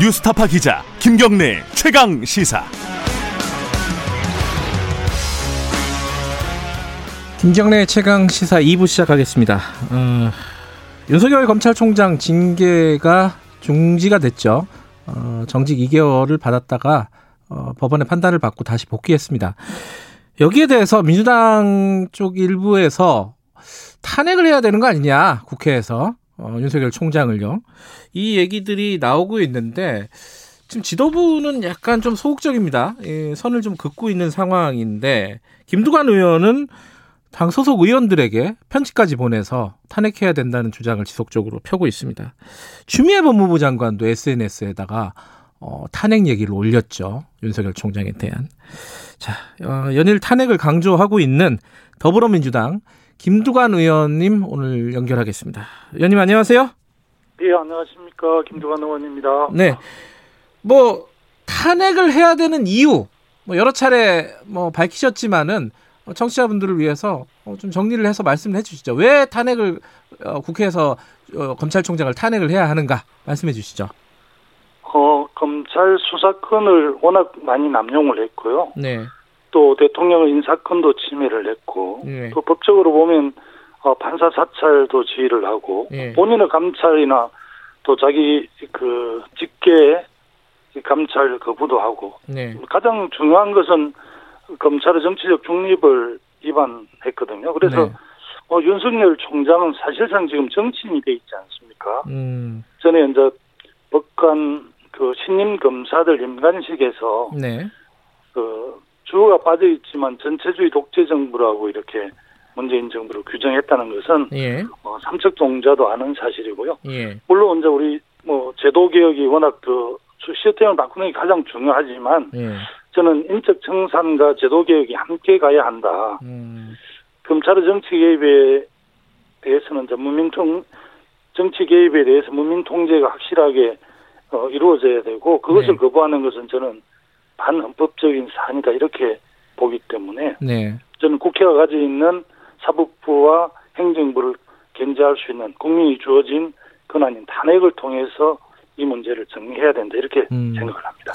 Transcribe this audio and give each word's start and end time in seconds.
뉴스타파 0.00 0.46
기자 0.46 0.82
김경래 0.98 1.62
최강 1.74 2.24
시사. 2.24 2.64
김경래 7.38 7.84
최강 7.84 8.26
시사 8.26 8.62
2부 8.62 8.86
시작하겠습니다. 8.86 9.60
어, 9.90 10.30
윤석열 11.10 11.44
검찰총장 11.44 12.16
징계가 12.16 13.34
중지가 13.60 14.20
됐죠. 14.20 14.66
어, 15.04 15.44
정직 15.46 15.76
2개월을 15.76 16.40
받았다가 16.40 17.10
어, 17.50 17.72
법원의 17.78 18.06
판단을 18.06 18.38
받고 18.38 18.64
다시 18.64 18.86
복귀했습니다. 18.86 19.54
여기에 20.40 20.66
대해서 20.66 21.02
민주당 21.02 22.08
쪽 22.10 22.38
일부에서 22.38 23.34
탄핵을 24.00 24.46
해야 24.46 24.62
되는 24.62 24.80
거 24.80 24.86
아니냐 24.86 25.42
국회에서 25.44 26.14
어, 26.40 26.56
윤석열 26.60 26.90
총장을요. 26.90 27.60
이 28.12 28.38
얘기들이 28.38 28.98
나오고 29.00 29.40
있는데 29.40 30.08
지금 30.68 30.82
지도부는 30.82 31.64
약간 31.64 32.00
좀 32.00 32.14
소극적입니다. 32.14 32.94
예, 33.04 33.34
선을 33.34 33.60
좀 33.60 33.76
긋고 33.76 34.08
있는 34.08 34.30
상황인데 34.30 35.40
김두관 35.66 36.08
의원은 36.08 36.68
당 37.30 37.50
소속 37.50 37.80
의원들에게 37.80 38.56
편지까지 38.68 39.16
보내서 39.16 39.74
탄핵해야 39.88 40.32
된다는 40.32 40.72
주장을 40.72 41.04
지속적으로 41.04 41.60
펴고 41.62 41.86
있습니다. 41.86 42.34
추미애 42.86 43.20
법무부 43.22 43.58
장관도 43.58 44.06
SNS에다가 44.06 45.12
어, 45.60 45.84
탄핵 45.92 46.26
얘기를 46.26 46.54
올렸죠. 46.54 47.24
윤석열 47.42 47.74
총장에 47.74 48.12
대한. 48.12 48.48
자, 49.18 49.34
어, 49.62 49.94
연일 49.94 50.18
탄핵을 50.18 50.56
강조하고 50.56 51.20
있는 51.20 51.58
더불어민주당 51.98 52.80
김두관 53.20 53.74
의원님 53.74 54.44
오늘 54.48 54.94
연결하겠습니다. 54.94 55.62
의원님 55.92 56.18
안녕하세요. 56.18 56.70
예, 57.42 57.52
안녕하십니까. 57.52 58.42
김두관 58.48 58.82
의원입니다. 58.82 59.48
네. 59.52 59.76
뭐 60.62 61.06
탄핵을 61.44 62.12
해야 62.12 62.34
되는 62.34 62.66
이유 62.66 63.06
뭐 63.44 63.58
여러 63.58 63.72
차례 63.72 64.28
뭐 64.46 64.70
밝히셨지만은 64.70 65.70
청취자분들을 66.14 66.78
위해서 66.78 67.26
어, 67.44 67.56
좀 67.60 67.70
정리를 67.70 68.04
해서 68.06 68.22
말씀을 68.22 68.56
해주시죠. 68.56 68.94
왜 68.94 69.26
탄핵을 69.26 69.80
어, 70.24 70.40
국회에서 70.40 70.96
어, 71.36 71.54
검찰총장을 71.56 72.14
탄핵을 72.14 72.48
해야 72.48 72.70
하는가 72.70 73.02
말씀해 73.26 73.52
주시죠. 73.52 73.90
어, 74.82 75.26
검찰 75.34 75.98
수사권을 76.10 76.96
워낙 77.02 77.32
많이 77.42 77.68
남용을 77.68 78.22
했고요. 78.22 78.72
네. 78.76 79.04
또 79.50 79.74
대통령의 79.76 80.30
인사권도 80.30 80.94
침해를 80.94 81.48
했고 81.48 82.02
네. 82.04 82.30
또 82.30 82.40
법적으로 82.42 82.92
보면 82.92 83.32
어, 83.82 83.94
판사 83.94 84.30
사찰도 84.30 85.04
지휘를 85.04 85.44
하고 85.44 85.88
네. 85.90 86.12
본인의 86.12 86.48
감찰이나 86.48 87.30
또 87.82 87.96
자기 87.96 88.48
그 88.72 89.22
직계 89.38 90.04
감찰 90.82 91.38
거부도 91.38 91.80
하고 91.80 92.14
네. 92.26 92.54
가장 92.68 93.08
중요한 93.10 93.52
것은 93.52 93.92
검찰의 94.58 95.02
정치적 95.02 95.42
중립을 95.44 96.18
위반했거든요. 96.42 97.52
그래서 97.54 97.86
네. 97.86 97.92
어, 98.48 98.60
윤석열 98.60 99.16
총장은 99.16 99.74
사실상 99.80 100.28
지금 100.28 100.48
정치인이 100.48 101.00
돼 101.02 101.12
있지 101.12 101.34
않습니까? 101.34 102.02
음. 102.08 102.64
전에 102.78 103.06
이제 103.08 103.30
법관 103.90 104.70
그 104.90 105.12
신임 105.24 105.56
검사들 105.56 106.20
임관식에서 106.20 107.30
네. 107.40 107.66
그 109.10 109.16
주어가 109.16 109.38
빠져 109.38 109.66
있지만 109.66 110.16
전체주의 110.18 110.70
독재 110.70 111.06
정부라고 111.06 111.68
이렇게 111.68 112.10
문재인 112.54 112.88
정부를 112.90 113.22
규정했다는 113.24 113.94
것은 113.94 114.28
예. 114.32 114.62
어, 114.84 114.98
삼척 115.02 115.34
동자도 115.34 115.88
아는 115.88 116.14
사실이고요. 116.14 116.78
예. 116.88 117.16
물론 117.28 117.58
이제 117.58 117.68
우리 117.68 118.00
뭐 118.24 118.52
제도 118.56 118.88
개혁이 118.88 119.26
워낙 119.26 119.58
그 119.60 119.96
시스템을 120.18 120.76
바꾸는 120.76 121.08
게 121.08 121.12
가장 121.12 121.44
중요하지만 121.44 122.30
예. 122.34 122.52
저는 122.92 123.26
인적 123.30 123.62
청산과 123.62 124.34
제도 124.38 124.64
개혁이 124.64 124.94
함께 124.94 125.38
가야 125.38 125.64
한다. 125.64 126.18
음. 126.22 126.74
검찰의 127.24 127.64
정치 127.64 127.90
개입에 127.90 128.64
대해서는 129.42 129.86
문민통 129.96 130.64
정치 131.32 131.64
개입에 131.64 132.04
대해서 132.04 132.30
문민 132.32 132.64
통제가 132.64 133.08
확실하게 133.10 133.76
어, 134.32 134.48
이루어져야 134.50 135.02
되고 135.02 135.40
그것을 135.40 135.68
네. 135.68 135.76
거부하는 135.76 136.22
것은 136.22 136.48
저는 136.48 136.82
반헌법적인 137.40 138.28
사안이다 138.34 138.72
이렇게 138.72 139.18
보기 139.56 139.80
때문에 139.88 140.36
네. 140.40 140.78
저는 140.98 141.18
국회가 141.18 141.52
가지고 141.54 141.80
있는 141.80 142.24
사법부와 142.60 143.50
행정부를 143.76 144.34
견제할 144.74 145.16
수 145.16 145.32
있는 145.32 145.54
국민이 145.58 145.98
주어진 145.98 146.52
권한인 146.88 147.24
탄핵을 147.26 147.72
통해서 147.72 148.38
이 148.76 148.84
문제를 148.84 149.26
정리해야 149.26 149.72
된다 149.72 149.96
이렇게 149.96 150.26
음. 150.32 150.54
생각을 150.56 150.84
합니다. 150.84 151.12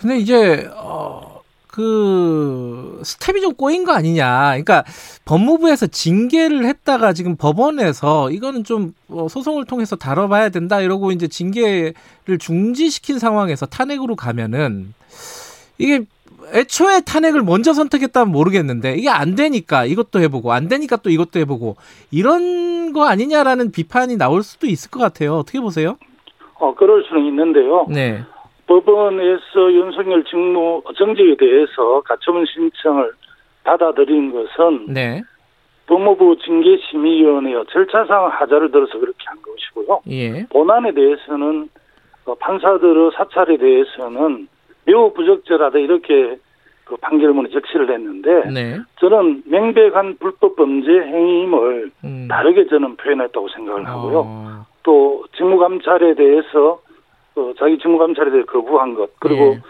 근데 0.00 0.16
이제 0.16 0.68
어 0.76 1.36
그 1.76 3.02
스텝이 3.04 3.42
좀 3.42 3.52
꼬인 3.52 3.84
거 3.84 3.92
아니냐. 3.92 4.46
그러니까 4.52 4.82
법무부에서 5.26 5.88
징계를 5.88 6.64
했다가 6.64 7.12
지금 7.12 7.36
법원에서 7.36 8.30
이거는 8.30 8.64
좀 8.64 8.94
어, 9.08 9.28
소송을 9.28 9.66
통해서 9.66 9.94
다뤄봐야 9.94 10.48
된다 10.48 10.80
이러고 10.80 11.12
이제 11.12 11.28
징계를 11.28 11.92
중지시킨 12.40 13.18
상황에서 13.18 13.66
탄핵으로 13.66 14.16
가면은 14.16 14.94
이게 15.78 16.04
애초에 16.54 17.00
탄핵을 17.00 17.42
먼저 17.42 17.72
선택했다면 17.72 18.30
모르겠는데 18.32 18.94
이게 18.96 19.08
안 19.08 19.34
되니까 19.34 19.84
이것도 19.84 20.20
해보고 20.20 20.52
안 20.52 20.68
되니까 20.68 20.96
또 20.96 21.10
이것도 21.10 21.40
해보고 21.40 21.76
이런 22.12 22.92
거 22.92 23.04
아니냐라는 23.04 23.72
비판이 23.72 24.16
나올 24.16 24.42
수도 24.42 24.66
있을 24.66 24.90
것 24.90 25.00
같아요. 25.00 25.34
어떻게 25.34 25.60
보세요? 25.60 25.96
어 26.58 26.74
그럴 26.74 27.04
수는 27.04 27.26
있는데요. 27.26 27.86
네. 27.88 28.22
법원에서 28.66 29.72
윤석열 29.72 30.24
직무 30.24 30.82
정직에 30.96 31.36
대해서 31.36 32.00
가처분 32.04 32.44
신청을 32.46 33.12
받아들인 33.64 34.32
것은 34.32 34.86
네. 34.92 35.22
법무부 35.86 36.36
징계심의위원회의 36.44 37.64
절차상 37.70 38.28
하자를 38.28 38.70
들어서 38.72 38.98
그렇게 38.98 39.24
한 39.26 39.38
것이고요. 39.40 40.00
예. 40.10 40.46
본안에 40.46 40.92
대해서는 40.92 41.68
어, 42.24 42.34
판사들의 42.34 43.12
사찰에 43.16 43.56
대해서는 43.56 44.48
매우 44.86 45.12
부적절하다 45.12 45.78
이렇게 45.78 46.38
그 46.84 46.96
판결문에 46.96 47.50
적시를 47.50 47.92
했는데 47.92 48.48
네. 48.50 48.78
저는 49.00 49.42
명백한 49.46 50.18
불법 50.18 50.54
범죄 50.56 50.90
행위임을 50.90 51.90
음. 52.04 52.28
다르게 52.28 52.66
저는 52.68 52.96
표현했다고 52.96 53.48
생각을 53.48 53.86
하고요. 53.86 54.22
어. 54.24 54.66
또 54.84 55.24
직무감찰에 55.36 56.14
대해서 56.14 56.80
어, 57.34 57.52
자기 57.58 57.76
직무감찰에 57.78 58.30
대해 58.30 58.44
거부한 58.44 58.94
것 58.94 59.10
그리고 59.18 59.56
예. 59.56 59.60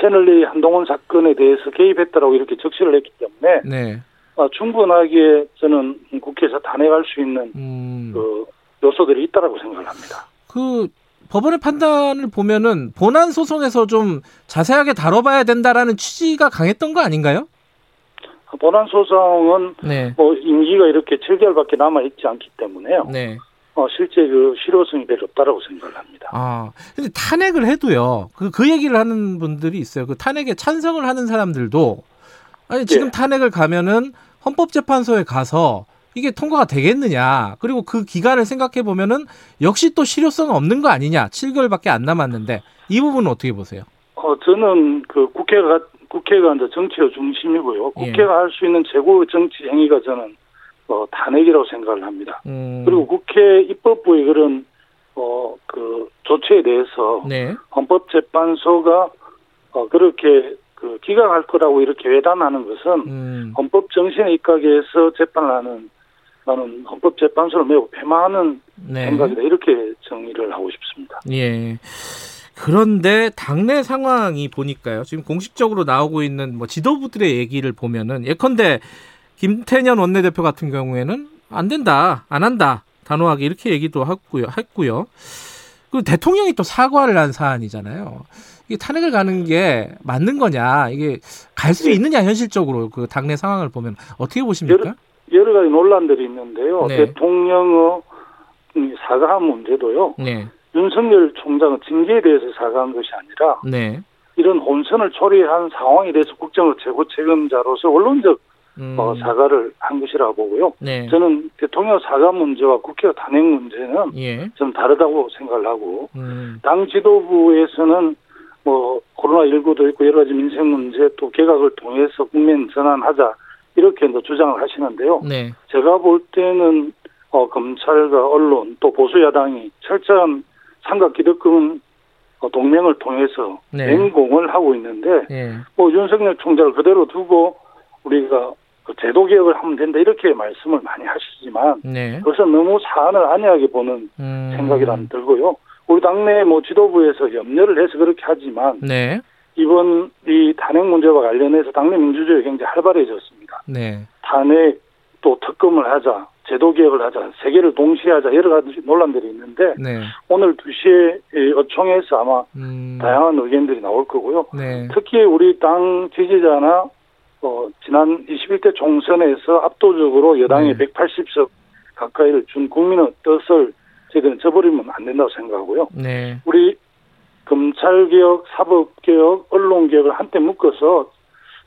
채널A 0.00 0.44
한동훈 0.44 0.86
사건에 0.86 1.34
대해서 1.34 1.70
개입했다라고 1.70 2.34
이렇게 2.34 2.56
적시를 2.56 2.94
했기 2.94 3.10
때문에 3.18 3.62
네. 3.64 4.00
어, 4.36 4.48
충분하게 4.48 5.46
저는 5.56 6.00
국회에서 6.20 6.60
탄핵할 6.60 7.04
수 7.04 7.20
있는 7.20 7.50
음. 7.56 8.12
그 8.14 8.46
요소들이 8.82 9.24
있다라고 9.24 9.58
생각을 9.58 9.88
합니다. 9.88 10.26
그 10.48 10.86
법원의 11.30 11.60
판단을 11.60 12.28
보면은 12.28 12.92
본안 12.92 13.30
소송에서 13.32 13.86
좀 13.86 14.20
자세하게 14.48 14.92
다뤄봐야 14.94 15.44
된다라는 15.44 15.96
취지가 15.96 16.50
강했던 16.50 16.92
거 16.92 17.00
아닌가요? 17.00 17.46
본안 18.60 18.86
소송은 18.88 19.76
네. 19.84 20.12
뭐 20.16 20.34
임기가 20.34 20.86
이렇게 20.86 21.16
7개월밖에 21.16 21.78
남아 21.78 22.02
있지 22.02 22.26
않기 22.26 22.50
때문에요. 22.56 23.08
네. 23.10 23.38
어, 23.76 23.86
실제 23.96 24.26
그 24.26 24.54
실효성이 24.62 25.06
별로 25.06 25.24
없다라고 25.24 25.60
생각을 25.68 25.96
합니다. 25.96 26.28
아, 26.32 26.72
근데 26.96 27.08
탄핵을 27.14 27.64
해도요. 27.66 28.28
그, 28.34 28.50
그 28.50 28.68
얘기를 28.68 28.96
하는 28.96 29.38
분들이 29.38 29.78
있어요. 29.78 30.06
그 30.06 30.16
탄핵에 30.16 30.54
찬성을 30.54 31.02
하는 31.06 31.26
사람들도 31.26 32.02
아니 32.68 32.86
지금 32.86 33.06
예. 33.06 33.10
탄핵을 33.12 33.50
가면은 33.50 34.12
헌법재판소에 34.44 35.22
가서 35.22 35.86
이게 36.14 36.30
통과가 36.30 36.66
되겠느냐. 36.66 37.56
그리고 37.60 37.82
그 37.82 38.04
기간을 38.04 38.44
생각해 38.44 38.82
보면은 38.82 39.26
역시 39.60 39.94
또 39.94 40.04
실효성 40.04 40.50
없는 40.50 40.82
거 40.82 40.88
아니냐. 40.88 41.28
7개월밖에 41.28 41.88
안 41.88 42.02
남았는데 42.02 42.62
이 42.88 43.00
부분은 43.00 43.30
어떻게 43.30 43.52
보세요? 43.52 43.82
어, 44.16 44.36
저는 44.40 45.02
그 45.08 45.28
국회가 45.32 45.80
국회가 46.08 46.54
이제 46.54 46.68
정치의 46.74 47.12
중심이고요. 47.12 47.86
예. 47.86 48.06
국회가 48.06 48.38
할수 48.38 48.66
있는 48.66 48.82
최고의 48.84 49.28
정치 49.30 49.64
행위가 49.64 50.00
저는 50.04 50.36
어, 50.88 51.06
탄핵이라고 51.12 51.64
생각을 51.66 52.02
합니다. 52.02 52.42
음, 52.46 52.82
그리고 52.84 53.06
국회 53.06 53.62
입법부의 53.62 54.24
그런 54.24 54.66
어, 55.14 55.54
그 55.66 56.08
조치에 56.24 56.62
대해서 56.62 57.22
네. 57.28 57.54
헌법재판소가 57.74 59.10
어, 59.72 59.88
그렇게 59.88 60.56
그 60.74 60.98
기각할 61.02 61.42
거라고 61.42 61.80
이렇게 61.80 62.08
외단하는 62.08 62.66
것은 62.66 62.92
음, 63.06 63.54
헌법 63.56 63.90
정신에 63.92 64.32
입각해서 64.32 65.12
재판을 65.16 65.50
하는 65.50 65.90
나는 66.46 66.84
헌법재판소를 66.84 67.66
매우 67.66 67.88
폐마하는 67.90 68.60
네. 68.76 69.06
생각이다 69.06 69.42
이렇게 69.42 69.92
정의를 70.08 70.52
하고 70.52 70.70
싶습니다. 70.70 71.20
예. 71.30 71.78
그런데 72.54 73.30
당내 73.36 73.82
상황이 73.82 74.48
보니까요. 74.48 75.04
지금 75.04 75.24
공식적으로 75.24 75.84
나오고 75.84 76.22
있는 76.22 76.58
뭐 76.58 76.66
지도부들의 76.66 77.36
얘기를 77.38 77.72
보면은 77.72 78.26
예컨대 78.26 78.80
김태년 79.36 79.98
원내대표 79.98 80.42
같은 80.42 80.70
경우에는 80.70 81.28
안 81.50 81.68
된다, 81.68 82.26
안 82.28 82.44
한다, 82.44 82.84
단호하게 83.04 83.46
이렇게 83.46 83.70
얘기도 83.70 84.06
했고요. 84.06 84.46
했고요. 84.56 85.06
그리고 85.90 86.04
대통령이 86.04 86.52
또 86.52 86.62
사과를 86.62 87.16
한 87.16 87.32
사안이잖아요. 87.32 88.24
이게 88.68 88.76
탄핵을 88.76 89.10
가는 89.10 89.44
게 89.44 89.90
맞는 90.02 90.38
거냐, 90.38 90.90
이게 90.90 91.18
갈수 91.54 91.88
네. 91.88 91.94
있느냐 91.94 92.22
현실적으로 92.22 92.88
그 92.88 93.06
당내 93.08 93.36
상황을 93.36 93.68
보면 93.70 93.96
어떻게 94.18 94.42
보십니까? 94.42 94.94
여러 95.32 95.52
가지 95.52 95.68
논란들이 95.68 96.24
있는데요. 96.24 96.86
네. 96.86 96.96
대통령의 96.96 98.02
이 98.76 98.94
사과한 99.06 99.42
문제도요. 99.42 100.14
네, 100.18 100.46
윤석열 100.74 101.32
총장은 101.34 101.80
징계에 101.86 102.20
대해서 102.20 102.46
사과한 102.52 102.92
것이 102.92 103.08
아니라 103.12 103.60
네, 103.64 104.00
이런 104.36 104.58
혼선을 104.58 105.10
초래한 105.10 105.70
상황에 105.70 106.12
대해서 106.12 106.34
국정의 106.36 106.74
최고 106.82 107.04
책임자로서 107.04 107.90
원론적 107.90 108.40
음, 108.78 108.96
어, 108.98 109.14
사과를 109.16 109.72
한 109.78 110.00
것이라고 110.00 110.34
보고요. 110.34 110.72
네, 110.78 111.08
저는 111.08 111.50
대통령 111.58 111.98
사과 111.98 112.32
문제와 112.32 112.78
국회 112.78 113.10
탄핵 113.12 113.42
문제는 113.42 114.16
예, 114.16 114.48
좀 114.54 114.72
다르다고 114.72 115.28
생각을 115.36 115.66
하고 115.66 116.08
음, 116.16 116.60
당 116.62 116.86
지도부에서는 116.86 118.16
뭐 118.64 119.00
코로나 119.14 119.50
19도 119.50 119.88
있고 119.90 120.06
여러 120.06 120.20
가지 120.20 120.32
민생 120.32 120.66
문제 120.66 121.08
또 121.16 121.30
개각을 121.30 121.70
통해서 121.76 122.24
국민 122.24 122.68
전환하자 122.70 123.34
이렇게 123.76 124.10
또 124.10 124.20
주장을 124.22 124.60
하시는데요. 124.60 125.20
네, 125.28 125.52
제가 125.70 125.98
볼 125.98 126.20
때는 126.32 126.92
어, 127.30 127.48
검찰과 127.48 128.28
언론 128.28 128.76
또 128.80 128.92
보수 128.92 129.22
야당이 129.22 129.70
철저한 129.80 130.44
삼각 130.82 131.12
기득권 131.12 131.80
어, 132.40 132.48
동맹을 132.48 132.98
통해서 132.98 133.60
네. 133.70 133.86
맹공을 133.86 134.52
하고 134.52 134.74
있는데 134.74 135.26
예, 135.30 135.54
뭐 135.76 135.92
윤석열 135.92 136.36
총장을 136.36 136.72
그대로 136.72 137.06
두고 137.06 137.56
우리가 138.04 138.52
그 138.84 138.94
제도 139.00 139.26
개혁을 139.26 139.56
하면 139.56 139.76
된다 139.76 139.98
이렇게 139.98 140.32
말씀을 140.32 140.80
많이 140.82 141.04
하시지만 141.04 141.80
네, 141.84 142.18
그것은 142.24 142.50
너무 142.50 142.78
사안을 142.82 143.24
안이하게 143.24 143.66
보는 143.68 144.10
음, 144.18 144.52
생각이란 144.56 145.08
들고요. 145.08 145.54
우리 145.86 146.00
당내 146.00 146.44
뭐 146.44 146.62
지도부에서 146.62 147.34
염려를 147.34 147.82
해서 147.82 147.98
그렇게 147.98 148.22
하지만 148.24 148.78
네, 148.80 149.20
이번 149.60 150.10
이 150.26 150.54
탄핵 150.56 150.84
문제와 150.84 151.22
관련해서 151.22 151.70
당내 151.72 151.96
민주주의가 151.96 152.42
굉장히 152.48 152.70
활발해졌습니다. 152.72 153.62
네, 153.66 154.00
탄핵 154.22 154.80
또 155.20 155.38
특검을 155.40 155.84
하자, 155.90 156.26
제도 156.48 156.72
개혁을 156.72 157.02
하자, 157.02 157.30
세계를 157.42 157.74
동시에 157.74 158.10
하자 158.10 158.34
여러 158.34 158.50
가지 158.50 158.80
논란들이 158.84 159.28
있는데 159.28 159.74
네, 159.78 160.00
오늘 160.28 160.56
2시에 160.56 161.20
이 161.34 161.52
어총에서 161.52 162.20
아마 162.20 162.42
음, 162.56 162.98
다양한 163.00 163.38
의견들이 163.38 163.80
나올 163.80 164.06
거고요. 164.06 164.46
네, 164.54 164.88
특히 164.94 165.22
우리 165.22 165.58
당 165.58 166.08
지지자나 166.14 166.84
어, 167.42 167.68
지난 167.84 168.26
21대 168.26 168.74
총선에서 168.74 169.58
압도적으로 169.58 170.40
여당이 170.40 170.76
네. 170.76 170.86
180석 170.86 171.48
가까이를 171.96 172.44
준 172.48 172.68
국민의 172.68 173.12
뜻을 173.22 173.72
저희들은 174.12 174.38
저버리면 174.40 174.86
안 174.90 175.04
된다고 175.04 175.30
생각하고요. 175.30 175.88
네, 175.94 176.38
우리 176.44 176.76
검찰개혁, 177.50 178.44
사법개혁, 178.56 179.48
언론개혁을 179.50 180.12
한때 180.12 180.38
묶어서 180.38 181.10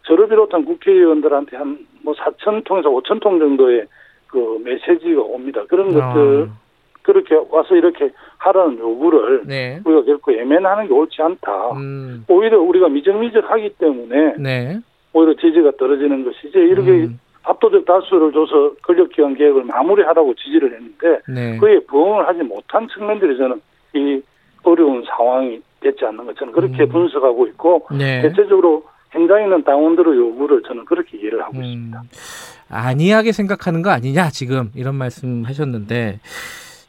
저를 0.07 0.27
비롯한 0.27 0.65
국회의원들한테 0.65 1.57
한 1.57 1.93
뭐 2.03 2.13
4천 2.13 2.63
통에서 2.65 2.89
5천 2.89 3.21
통 3.21 3.39
정도의 3.39 3.85
그 4.27 4.61
메시지가 4.63 5.21
옵니다. 5.21 5.63
그런 5.67 5.93
것들 5.93 6.49
아, 6.49 6.57
그렇게 7.01 7.35
와서 7.49 7.75
이렇게 7.75 8.11
하라는 8.37 8.79
요구를 8.79 9.43
네, 9.45 9.81
우리가 9.83 10.03
결코 10.03 10.33
예면하는 10.33 10.87
게 10.87 10.93
옳지 10.93 11.21
않다. 11.21 11.71
음, 11.73 12.25
오히려 12.27 12.59
우리가 12.59 12.89
미적미적하기 12.89 13.75
때문에 13.77 14.35
네, 14.37 14.79
오히려 15.13 15.33
지지가 15.35 15.71
떨어지는 15.77 16.23
것이지 16.25 16.57
이렇게 16.57 16.91
음, 16.91 17.19
압도적 17.43 17.85
다수를 17.85 18.31
줘서 18.31 18.73
권력기관 18.83 19.35
개혁을 19.35 19.65
마무리하라고 19.65 20.33
지지를 20.35 20.73
했는데 20.73 21.19
네, 21.27 21.57
그에 21.57 21.79
부응을 21.87 22.27
하지 22.27 22.41
못한 22.43 22.87
측면들이 22.87 23.37
저는 23.37 23.61
이 23.93 24.21
어려운 24.63 25.03
상황이 25.03 25.61
됐지 25.83 26.05
않는 26.05 26.25
것 26.25 26.37
저는 26.37 26.53
그렇게 26.53 26.83
음. 26.83 26.89
분석하고 26.89 27.47
있고 27.47 27.87
네. 27.91 28.21
대체적으로 28.21 28.83
있는 29.15 29.63
당원들의 29.63 30.17
요구를 30.17 30.63
저는 30.67 30.85
그렇게 30.85 31.17
이해를 31.17 31.43
하고 31.43 31.57
음, 31.57 31.63
있습니다. 31.63 32.03
안이하게 32.69 33.31
생각하는 33.31 33.81
거 33.81 33.91
아니냐 33.91 34.29
지금 34.31 34.71
이런 34.75 34.95
말씀 34.95 35.43
하셨는데 35.43 36.19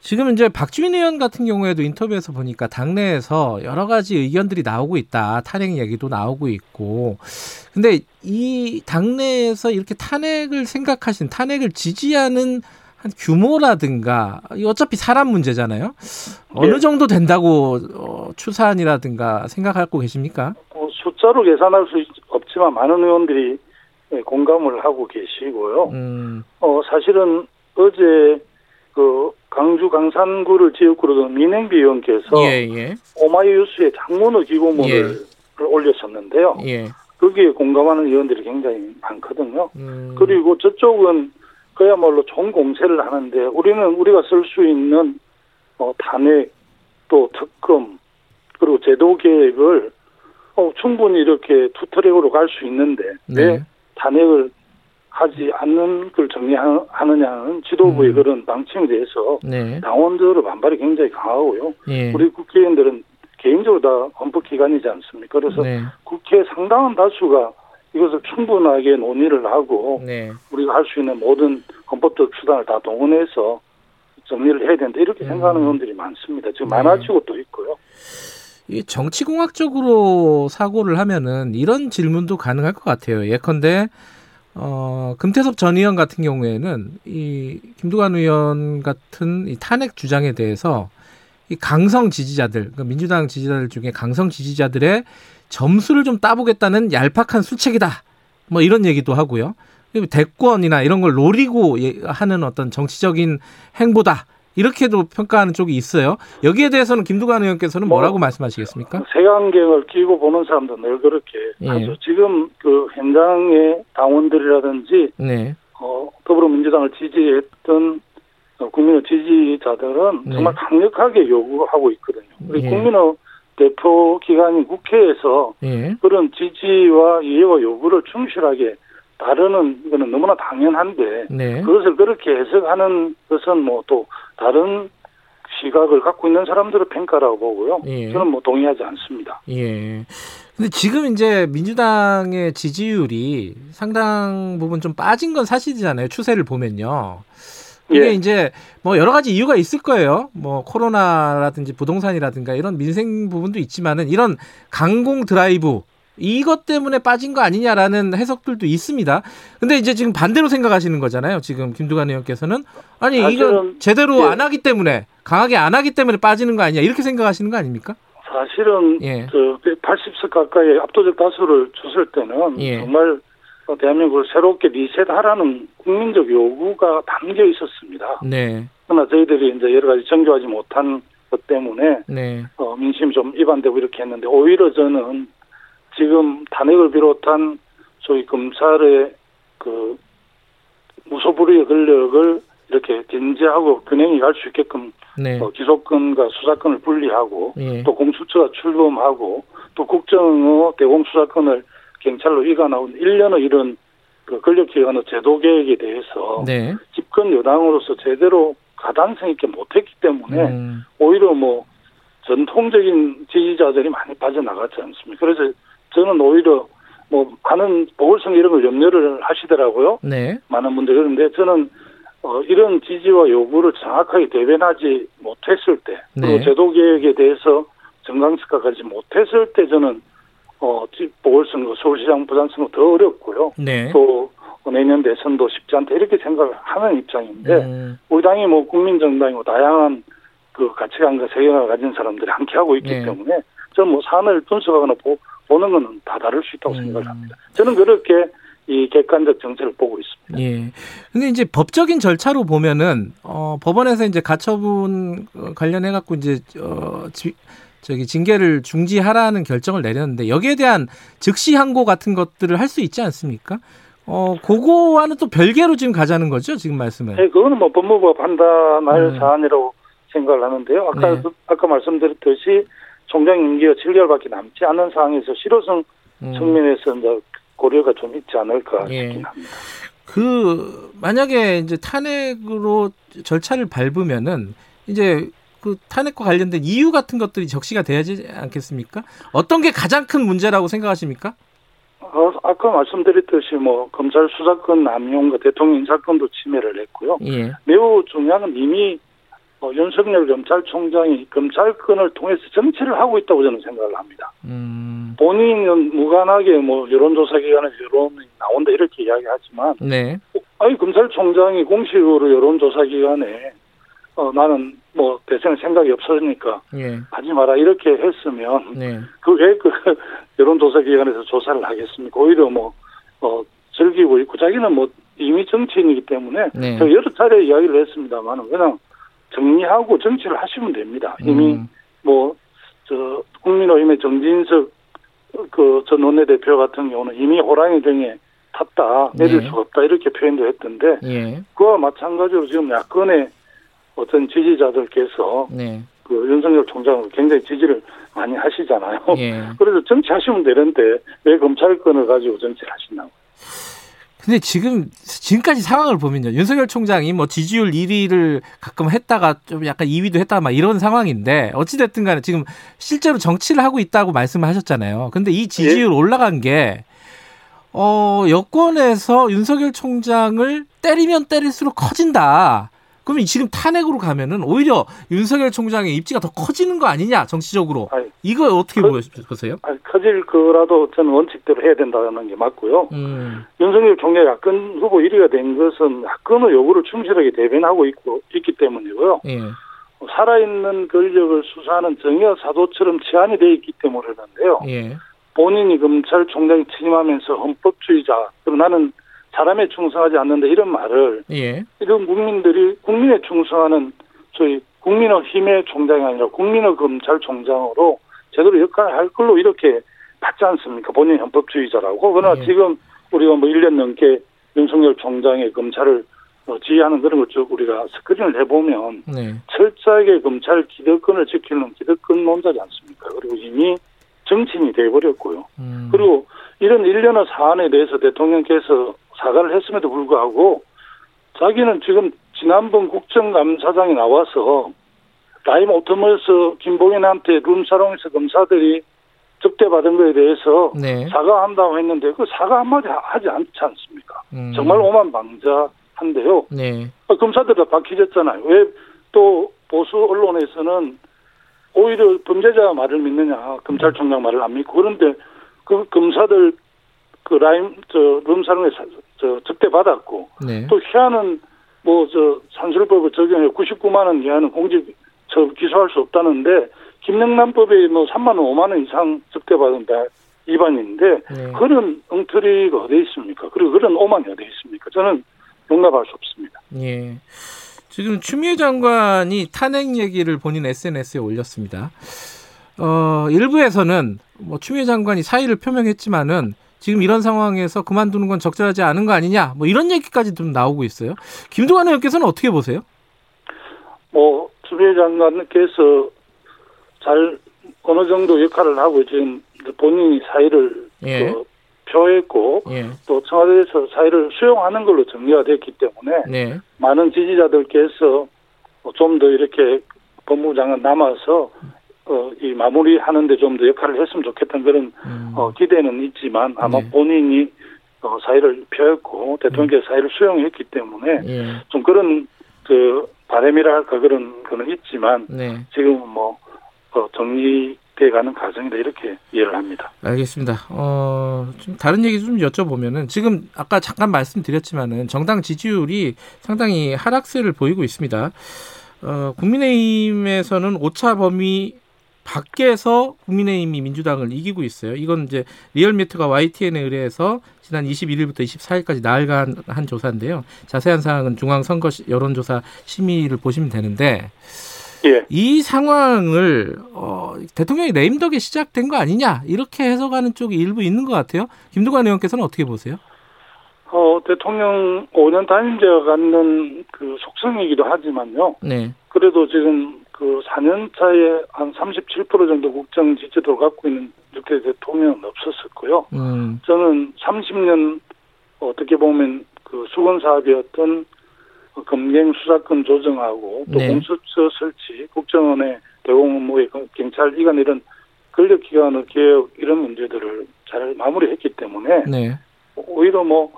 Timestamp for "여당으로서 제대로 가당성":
207.32-209.30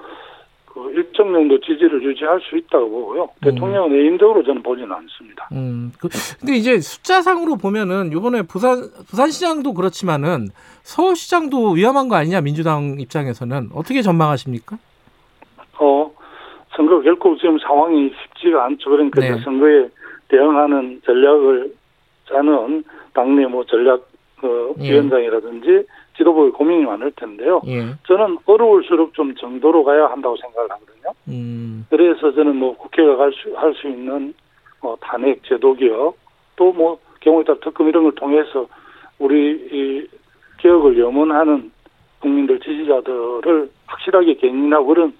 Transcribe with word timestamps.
그 0.76 0.92
일정 0.92 1.32
정도 1.32 1.58
지지를 1.58 2.02
유지할 2.02 2.38
수 2.42 2.54
있다고 2.54 2.90
보고요. 2.90 3.30
대통령은 3.40 3.88
개인적으로 3.88 4.42
저는 4.42 4.62
보지는 4.62 4.92
않습니다. 4.92 5.48
음. 5.52 5.90
그, 5.98 6.10
근데 6.38 6.54
이제 6.54 6.78
숫자상으로 6.80 7.56
보면은 7.56 8.12
이번에 8.12 8.42
부산 8.42 8.90
부산시장도 9.08 9.72
그렇지만은 9.72 10.48
서울시장도 10.82 11.70
위험한 11.70 12.10
거 12.10 12.16
아니냐 12.16 12.42
민주당 12.42 12.96
입장에서는 12.98 13.70
어떻게 13.74 14.02
전망하십니까? 14.02 14.76
어, 15.78 16.12
선거 16.76 17.00
결코 17.00 17.34
지금 17.38 17.58
상황이 17.58 18.10
쉽지가 18.10 18.66
않죠. 18.66 18.90
그러니까 18.90 19.20
네. 19.20 19.40
선거에 19.42 19.88
대응하는 20.28 21.00
전략을 21.06 21.72
짜는 22.28 22.84
당내 23.14 23.46
뭐 23.46 23.64
전략 23.64 24.06
어, 24.42 24.74
예. 24.80 24.90
위원장이라든지 24.90 25.86
지도부의 26.16 26.52
고민이 26.52 26.84
많을 26.84 27.12
텐데요. 27.12 27.60
예, 27.66 27.94
저는 28.06 28.38
어려울수록 28.46 29.14
좀 29.14 29.34
정도로 29.34 29.84
가야 29.84 30.06
한다고 30.06 30.36
생각을 30.36 30.70
하거든요. 30.70 31.12
음, 31.28 31.86
그래서 31.90 32.32
저는 32.32 32.56
뭐 32.56 32.76
국회가 32.76 33.16
갈 33.16 33.32
수, 33.32 33.54
할 33.56 33.74
수 33.74 33.88
있는 33.88 34.34
어, 34.80 34.96
탄핵 35.00 35.42
제도 35.44 35.74
개혁 35.74 36.16
또 36.56 36.72
뭐 36.72 36.98
경우에 37.20 37.44
따라 37.44 37.58
특검 37.62 37.88
이런 37.88 38.04
걸 38.04 38.14
통해서 38.14 38.66
우리 39.18 39.50
이 39.72 40.06
개혁을 40.58 40.98
염원하는 40.98 41.70
국민들 42.20 42.58
지지자들을 42.60 43.70
확실하게 43.86 44.34
견인하고 44.34 44.86
그런 44.86 45.12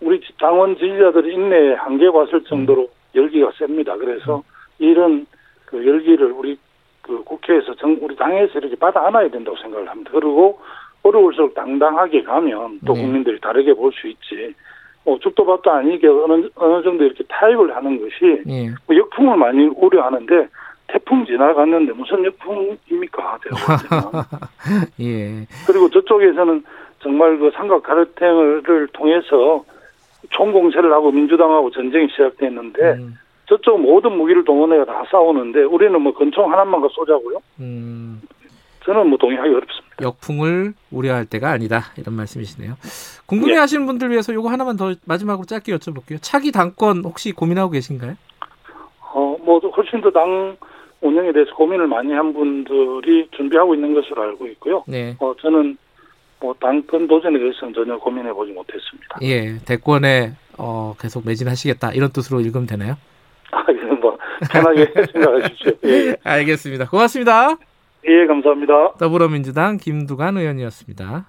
우리 0.00 0.20
당원 0.38 0.76
지지자들의 0.76 1.32
인내에 1.32 1.74
한계가 1.74 2.18
왔을 2.18 2.44
정도로 2.44 2.88
열기가 3.14 3.52
셉니다. 3.56 3.96
그래서 3.96 4.42
이런 4.78 5.26
그 5.64 5.86
열기를 5.86 6.32
우리 6.32 6.58
그 7.04 7.22
국회에서 7.24 7.74
정, 7.74 7.96
우리 8.00 8.16
당에서 8.16 8.58
이렇게 8.58 8.74
받아 8.76 9.06
안아야 9.06 9.28
된다고 9.28 9.56
생각을 9.58 9.88
합니다. 9.88 10.10
그리고 10.12 10.58
어려울수록 11.02 11.54
당당하게 11.54 12.22
가면 12.22 12.80
또 12.86 12.94
네. 12.94 13.02
국민들이 13.02 13.38
다르게 13.40 13.74
볼 13.74 13.92
수 13.92 14.08
있지. 14.08 14.54
어, 15.04 15.18
죽도 15.18 15.44
밥도 15.44 15.70
아니게 15.70 16.08
어느, 16.08 16.48
어느 16.54 16.82
정도 16.82 17.04
이렇게 17.04 17.22
타협을 17.28 17.76
하는 17.76 18.00
것이 18.00 18.42
예, 18.48 18.70
뭐 18.86 18.96
역풍을 18.96 19.36
많이 19.36 19.66
우려하는데 19.66 20.48
태풍 20.86 21.26
지나갔는데 21.26 21.92
무슨 21.92 22.24
역풍입니까? 22.24 23.38
예, 25.00 25.46
그리고 25.66 25.90
저쪽에서는 25.90 26.64
정말 27.00 27.36
그 27.38 27.50
삼각 27.54 27.82
가르탱을 27.82 28.88
통해서 28.94 29.62
총공세를 30.30 30.90
하고 30.90 31.12
민주당하고 31.12 31.70
전쟁이 31.70 32.08
시작됐는데 32.08 32.92
음, 32.92 33.18
저쪽 33.46 33.80
모든 33.80 34.16
무기를 34.16 34.44
동원해가 34.44 34.84
다 34.86 35.04
싸우는데 35.10 35.64
우리는 35.64 36.00
뭐 36.00 36.12
권총 36.14 36.50
하나만 36.52 36.80
가 36.80 36.88
쏘자고요? 36.92 37.38
음, 37.60 38.22
저는 38.84 39.08
뭐 39.08 39.18
동의하기 39.18 39.48
어렵습니다. 39.50 39.96
역풍을 40.02 40.74
우려할 40.90 41.26
때가 41.26 41.50
아니다 41.50 41.82
이런 41.96 42.14
말씀이시네요. 42.14 42.74
궁금해하시는 43.26 43.86
분들 43.86 44.10
위해서 44.10 44.32
요거 44.32 44.48
하나만 44.48 44.76
더 44.76 44.94
마지막으로 45.06 45.44
짧게 45.46 45.74
여쭤볼게요. 45.76 46.18
차기 46.20 46.52
당권 46.52 47.02
혹시 47.04 47.32
고민하고 47.32 47.70
계신가요? 47.70 48.14
어, 49.12 49.36
뭐 49.42 49.58
훨씬 49.60 50.00
더 50.00 50.10
당 50.10 50.56
운영에 51.00 51.32
대해서 51.32 51.54
고민을 51.54 51.86
많이 51.86 52.12
한 52.14 52.32
분들이 52.32 53.28
준비하고 53.36 53.74
있는 53.74 53.92
것으로 53.92 54.22
알고 54.22 54.46
있고요. 54.48 54.84
네. 54.88 55.14
어, 55.20 55.34
저는 55.38 55.76
뭐 56.40 56.54
당권 56.58 57.06
도전에 57.06 57.38
대해서는 57.38 57.74
전혀 57.74 57.98
고민해 57.98 58.32
보지 58.32 58.52
못했습니다. 58.52 59.18
예, 59.22 59.58
대권에 59.66 60.32
어, 60.56 60.94
계속 60.98 61.26
매진하시겠다 61.26 61.92
이런 61.92 62.10
뜻으로 62.10 62.40
읽으면 62.40 62.66
되나요? 62.66 62.96
아, 63.54 63.64
이건 63.70 64.00
뭐 64.00 64.18
편하게 64.50 64.86
생각하십시오. 65.12 65.72
예, 65.84 66.16
알겠습니다. 66.24 66.88
고맙습니다. 66.88 67.56
예, 68.06 68.26
감사합니다. 68.26 68.94
더불어민주당 68.98 69.76
김두관 69.78 70.36
의원이었습니다. 70.36 71.26